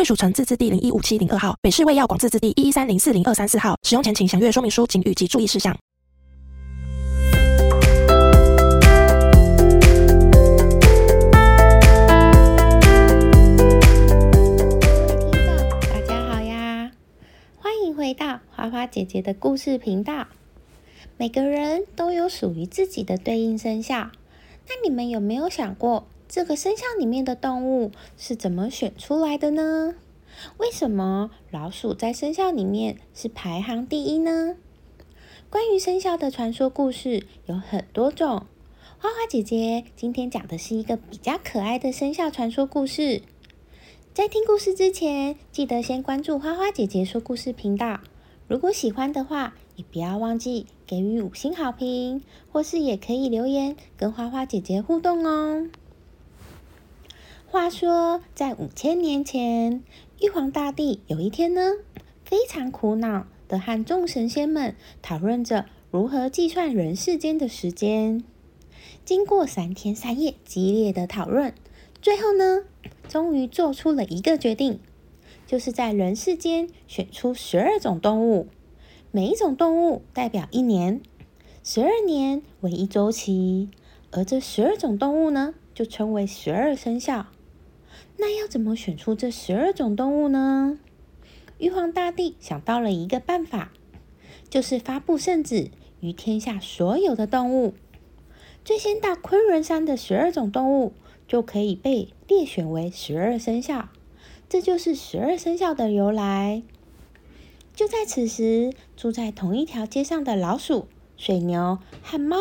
[0.00, 3.76] 贵属城自治地零一五七零二号，北市卫药广自治地一一三零四零二三四号。
[3.82, 5.76] 使用前请详阅说明书、请及注意事项。
[15.82, 16.90] 大家好呀，
[17.58, 20.28] 欢迎回到花花姐姐的故事频道。
[21.18, 24.10] 每个人都有属于自己的对应生肖，
[24.66, 26.06] 那你们有没有想过？
[26.30, 29.96] 这个生肖里面的动物是怎么选出来的呢？
[30.58, 34.54] 为什么老鼠在生肖里面是排行第一呢？
[35.50, 38.46] 关于生肖的传说故事有很多种，
[39.00, 43.22] 花花姐姐今天讲的是一个比较可爱的生肖传说故事。
[44.14, 47.98] 在听故事之前，记得先关注花花姐姐说故事频道。
[48.46, 52.22] 如果喜欢的话，也不要忘记给予五星好评，
[52.52, 55.66] 或是也可以留言跟花花姐姐互动哦。
[57.52, 59.82] 话说，在五千年前，
[60.20, 61.72] 玉皇大帝有一天呢，
[62.24, 68.22] 非常苦恼的和众神仙们讨论着如何计算人世间的时间。
[69.04, 71.52] 经过三天三夜激烈的讨论，
[72.00, 72.62] 最后呢，
[73.08, 74.78] 终于做出了一个决定，
[75.44, 78.46] 就是在人世间选出十二种动物，
[79.10, 81.00] 每一种动物代表一年，
[81.64, 83.68] 十二年为一周期，
[84.12, 87.26] 而这十二种动物呢，就称为十二生肖。
[88.20, 90.78] 那要怎么选出这十二种动物呢？
[91.58, 93.72] 玉皇大帝想到了一个办法，
[94.50, 97.72] 就是发布圣旨于天下所有的动物，
[98.62, 100.92] 最先到昆仑山的十二种动物
[101.26, 103.88] 就可以被列选为十二生肖，
[104.50, 106.62] 这就是十二生肖的由来。
[107.74, 112.36] 就在此时，住在同一条街上的老鼠、水牛和猫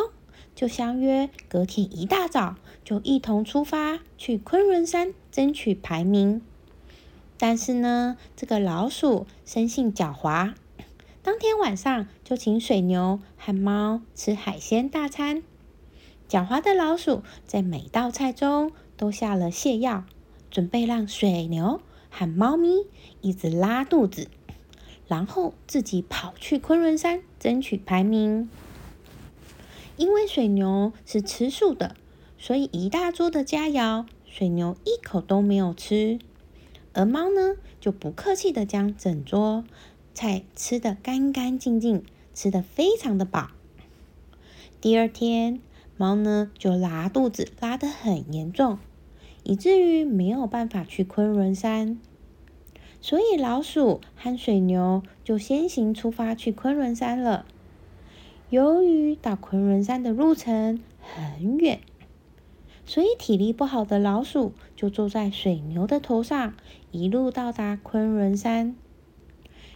[0.54, 5.14] 就相约，隔天一大早就一同出发去昆仑山。
[5.40, 6.42] 争取排名，
[7.38, 10.54] 但是呢，这个老鼠生性狡猾，
[11.24, 15.42] 当天晚上就请水牛和猫吃海鲜大餐。
[16.28, 20.04] 狡猾的老鼠在每道菜中都下了泻药，
[20.52, 21.80] 准备让水牛
[22.10, 22.86] 和猫咪
[23.22, 24.28] 一直拉肚子，
[25.08, 28.50] 然后自己跑去昆仑山争取排名。
[29.96, 31.96] 因为水牛是吃素的，
[32.38, 34.06] 所以一大桌的佳肴。
[34.30, 36.20] 水牛一口都没有吃，
[36.94, 39.66] 而猫呢就不客气的将整桌
[40.14, 42.04] 菜吃得干干净净，
[42.34, 43.50] 吃得非常的饱。
[44.80, 45.60] 第二天，
[45.98, 48.78] 猫呢就拉肚子，拉得很严重，
[49.44, 52.00] 以至于没有办法去昆仑山。
[53.02, 57.46] 所以老鼠和水牛就先行出发去昆仑山了。
[58.50, 61.80] 由于到昆仑山的路程很远。
[62.90, 66.56] 所以体力不好的老鼠就坐在水牛的头上，
[66.90, 68.76] 一路到达昆仑山。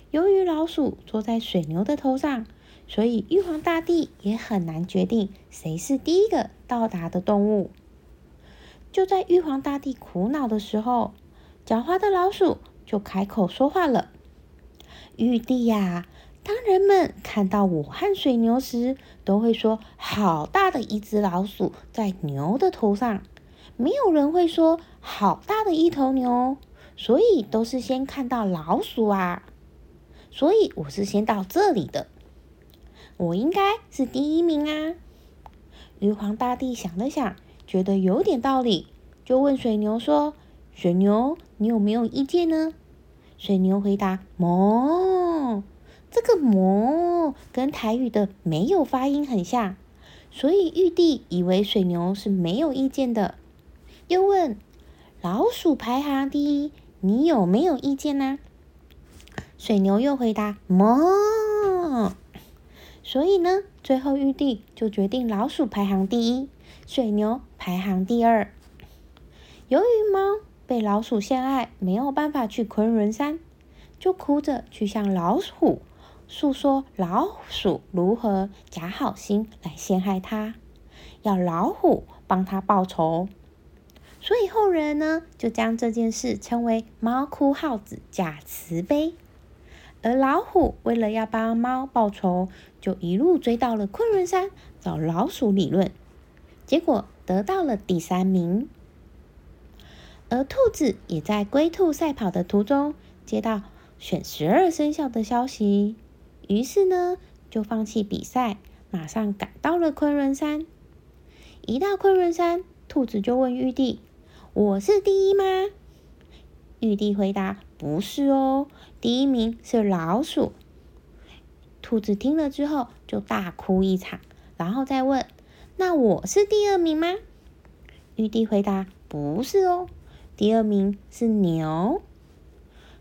[0.10, 2.48] 由于老鼠坐在水牛的头上，
[2.88, 7.70] 所以玉皇大帝也很难决定谁是第一个到达的动物。
[8.92, 11.14] 就在玉皇大帝苦恼的时候，
[11.68, 14.10] 狡猾的老鼠就开口说话了
[15.18, 16.08] ：“玉帝呀！”
[16.44, 23.24] 当人们看到我和水牛时，都会说：“好大的一只老鼠在牛的头上。”
[23.78, 26.58] 没有人会说：“好大的一头牛。”
[26.96, 29.44] 所以都是先看到老鼠啊。
[30.30, 32.08] 所以我是先到这里的，
[33.18, 34.96] 我应该是第一名啊。
[36.00, 38.88] 玉皇大帝想了想，觉得有点道理，
[39.26, 40.34] 就问水牛说
[40.76, 42.74] ：“水牛，你有没有意见呢？”
[43.40, 45.64] 水牛回答：“哞。”
[46.14, 49.76] 这个“魔”跟台语的没有发音很像，
[50.30, 53.34] 所以玉帝以为水牛是没有意见的，
[54.10, 54.56] 又问
[55.24, 58.38] 老鼠排行第一，你有没有意见呢？
[59.58, 62.14] 水牛又回答“哞”，
[63.02, 66.48] 所以呢，最后玉帝就决定老鼠排行第一，
[66.86, 68.54] 水牛排行第二。
[69.68, 70.20] 由于猫
[70.68, 73.40] 被老鼠陷害，没有办法去昆仑山，
[73.98, 75.82] 就哭着去向老虎。
[76.36, 80.56] 诉说老鼠如何假好心来陷害他，
[81.22, 83.30] 要老虎帮他报仇。
[84.20, 89.14] 所以后人呢就将这件事称为“猫哭耗子假慈悲”。
[90.02, 92.50] 而老虎为了要帮猫报仇，
[92.82, 94.50] 就一路追到了昆仑山
[94.82, 95.92] 找老鼠理论，
[96.66, 98.68] 结果得到了第三名。
[100.30, 103.62] 而兔子也在龟兔赛跑的途中接到
[104.00, 105.96] 选十二生肖的消息，
[106.48, 107.18] 于是呢
[107.50, 108.58] 就放弃比赛，
[108.92, 110.66] 马上赶到了昆仑山。
[111.66, 114.00] 一到昆仑山，兔子就问玉帝
[114.54, 115.44] ：“我是第一吗？”
[116.82, 118.68] 玉帝回答：“不是哦，
[119.00, 120.52] 第一名是老鼠。”
[121.82, 124.20] 兔子听了之后就大哭一场，
[124.58, 125.26] 然后再问
[125.78, 127.16] ：“那我是第二名吗？”
[128.16, 129.88] 玉帝回答：“不是哦。”
[130.36, 132.02] 第二名是牛。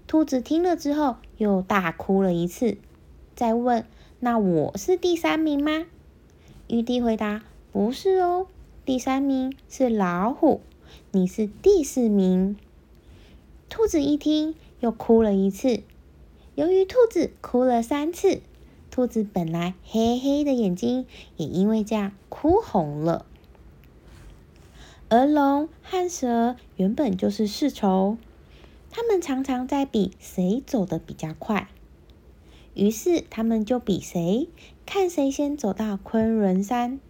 [0.06, 2.76] 兔子听了之后又大哭了一次，
[3.34, 3.84] 再问
[4.20, 5.86] ：“那我是第三名吗？”
[6.68, 7.42] 玉帝回答
[7.72, 8.46] ：“不是哦，
[8.84, 10.60] 第三名是老虎，
[11.10, 12.56] 你是第四名。”
[13.68, 15.82] 兔子一听又哭了一次。
[16.54, 18.42] 由于兔子哭了三次，
[18.90, 21.06] 兔子本来黑黑的眼睛
[21.36, 23.24] 也因为这样哭红了。
[25.08, 28.18] 而龙和蛇原本就是世仇，
[28.90, 31.68] 他们常常在比谁走得比较快。
[32.74, 34.48] 于是他们就比谁
[34.86, 37.00] 看谁先走到昆仑山。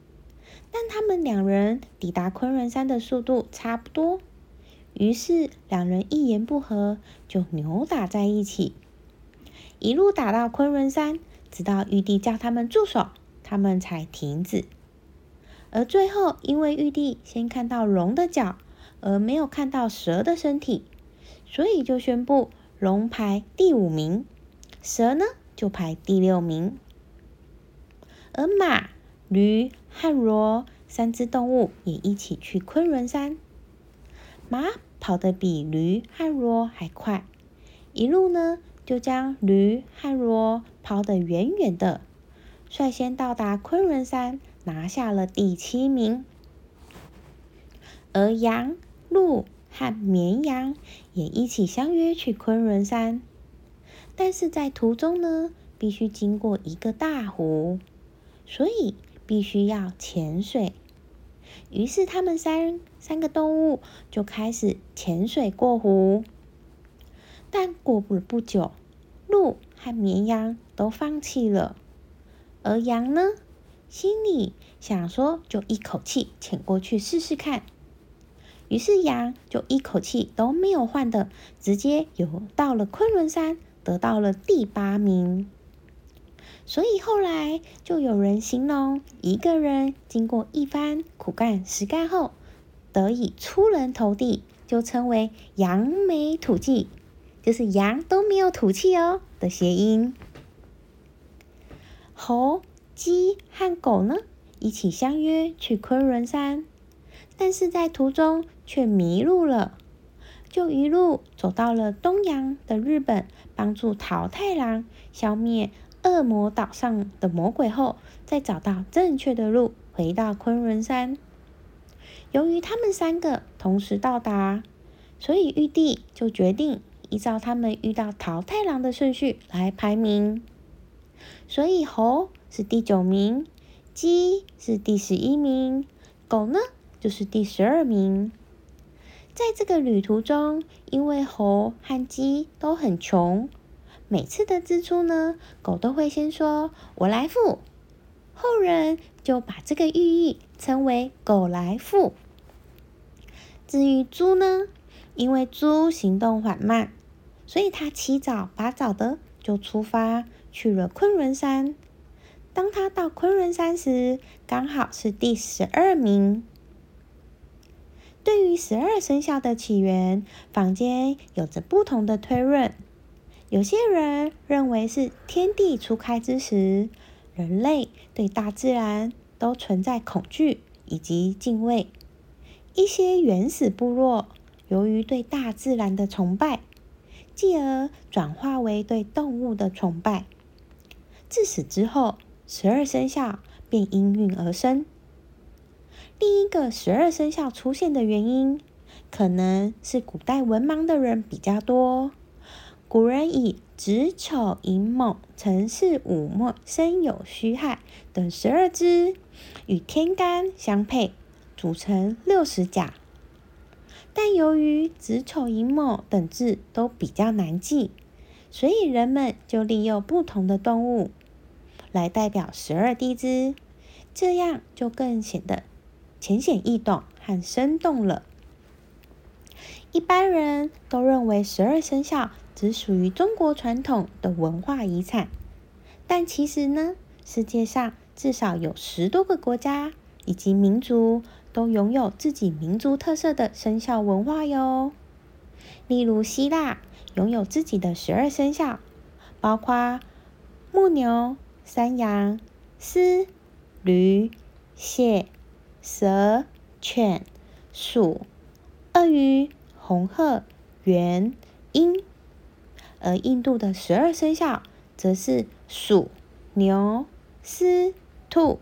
[0.71, 4.21] 但他们两人抵达昆仑山的速度差不多，
[4.95, 6.99] 于是两人一言不合
[7.29, 8.75] 就扭打在一起，
[9.79, 11.19] 一路打到昆仑山，
[11.51, 13.09] 直到玉帝叫他们住手，
[13.43, 14.65] 他们才停止。
[15.71, 18.57] 而最后，因为玉帝先看到龙的脚，
[19.01, 20.85] 而没有看到蛇的身体，
[21.47, 24.25] 所以就宣布龙排第五名，
[24.83, 25.25] 蛇呢
[25.63, 26.77] 就排第六名。
[28.33, 28.89] 而马、
[29.29, 33.37] 驴和骡三只动物也一起去昆仑山。
[34.49, 34.65] 马
[34.99, 37.25] 跑得比驴和骡还快，
[37.93, 42.01] 一路呢就将驴和骡跑得远远的，
[42.69, 44.41] 率先到达昆仑山。
[44.65, 46.25] 拿下了第七名，
[48.13, 48.75] 而羊、
[49.09, 50.75] 鹿和绵羊
[51.15, 53.23] 也一起相约去昆仑山，
[54.15, 57.79] 但是在途中呢，必须经过一个大湖，
[58.47, 58.95] 所以
[59.27, 60.73] 必须要潜水。
[61.71, 63.81] 于是他们三三个动物
[64.11, 66.25] 就开始潜水过湖，
[67.51, 68.73] 但过不了不久，
[69.29, 71.77] 鹿和绵羊都放弃了，
[72.63, 73.23] 而羊呢？
[73.89, 77.63] 心里想说，就一口气潜过去试试看。
[78.71, 81.29] 于是羊就一口气都没有换的，
[81.61, 85.49] 直接游到了昆仑山，得到了第八名。
[86.65, 92.33] 所以后来就有人形容，一个人经过一番苦干实干后，
[92.93, 96.89] 得以出人头地，就称为扬眉吐气，
[97.43, 100.15] 就是羊都没有吐气哦的谐音。
[102.13, 102.63] 猴。
[102.95, 104.17] 鸡和狗呢，
[104.59, 106.65] 一起相约去昆仑山，
[107.39, 109.77] 但是在途中却迷路了，
[110.53, 113.27] 就一路走到了东洋的日本，
[113.57, 115.71] 帮助桃太郎消灭
[116.05, 121.19] 恶魔岛上的魔鬼后，再找到正确的路回到昆仑山。
[122.31, 124.63] 由于他们三个同时到达，
[125.19, 130.43] 所以玉帝就决定依照他们遇到桃太郎的顺序来排名，
[131.49, 132.29] 所以猴。
[132.55, 133.47] 是第九名，
[133.95, 135.87] 鸡是第十一名，
[136.29, 136.59] 狗呢
[137.01, 138.31] 就是第十二名。
[139.35, 143.49] 在这个旅途中，因为猴和鸡都很穷，
[144.07, 147.59] 每次的支出呢，狗都会先说“我来付”，
[148.35, 152.13] 后人就把这个寓意称为“狗来付”。
[153.67, 154.67] 至于猪呢，
[155.15, 156.93] 因为猪行动缓慢，
[157.47, 161.75] 所以它起早八早的就出发去了昆仑山。
[162.53, 166.45] 当他到昆仑山时，刚好是第十二名。
[168.25, 172.75] 对于十二生肖的起源，坊间有着不同的推论。
[173.49, 176.89] 有些人认为是天地初开之时，
[177.35, 181.87] 人类对大自然都存在恐惧以及敬畏。
[182.75, 184.29] 一些原始部落
[184.69, 186.61] 由于对大自然的崇拜，
[187.35, 190.25] 继而转化为对动物的崇拜。
[191.29, 192.17] 自此之后。
[192.45, 193.39] 十二生肖
[193.71, 194.85] 便应运而生。
[196.23, 198.61] 第一个十二生肖出现的原因，
[199.11, 202.13] 可能是古代文盲的人比较多。
[202.87, 207.81] 古人以子丑寅卯辰巳午未申酉戌亥
[208.13, 209.17] 等十二支
[209.67, 211.11] 与天干相配，
[211.57, 212.95] 组成六十甲。
[214.15, 217.91] 但由于子丑寅卯等字都比较难记，
[218.49, 221.11] 所以人们就利用不同的动物
[221.91, 223.57] 来代表十二地支，
[224.15, 225.65] 这样就更显得
[226.23, 228.23] 浅显易懂和生动了。
[229.91, 235.27] 一般人都认为十二生肖只属于中国传统的文化遗产，
[236.07, 239.93] 但其实呢，世界上至少有十多个国家
[240.25, 244.93] 以及民族都拥有自己民族特色的生肖文化哟。
[245.89, 246.79] 例如，希腊
[247.15, 248.79] 拥有自己的十二生肖，
[249.41, 249.99] 包括
[250.71, 252.39] 木牛、山羊、
[252.79, 253.27] 狮、
[253.83, 254.31] 驴、
[254.77, 255.27] 蟹、
[255.83, 256.45] 蛇、
[256.81, 257.23] 犬、
[257.73, 258.23] 鼠、
[258.95, 259.51] 鳄鱼。
[259.85, 260.45] 红鹤、
[260.85, 261.35] 猿、
[261.73, 262.05] 鹰，
[263.01, 264.63] 而印度的十二生肖
[264.97, 266.09] 则是鼠、
[266.55, 267.05] 牛、
[267.43, 267.93] 狮、
[268.31, 268.61] 兔、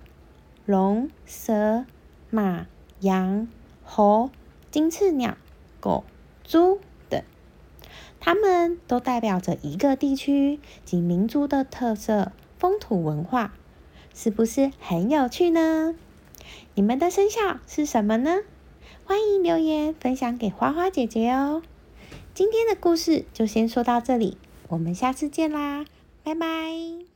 [0.65, 1.85] 龙、蛇、
[2.31, 2.67] 马、
[3.01, 3.47] 羊、
[3.85, 4.31] 猴、
[4.71, 5.37] 金翅鸟、
[5.79, 6.05] 狗、
[6.43, 7.23] 猪等，
[8.19, 13.53] 它们都代表着一个地区及民族的特色风土文化，
[14.15, 15.95] 是不是很有趣呢？
[16.75, 18.39] 你们的生肖是什么呢？
[19.05, 21.63] 欢迎留言分享给花花姐姐哦！
[22.33, 24.39] 今天的故事就先说到这里，
[24.69, 25.85] 我们下次见啦，
[26.23, 27.10] 拜拜。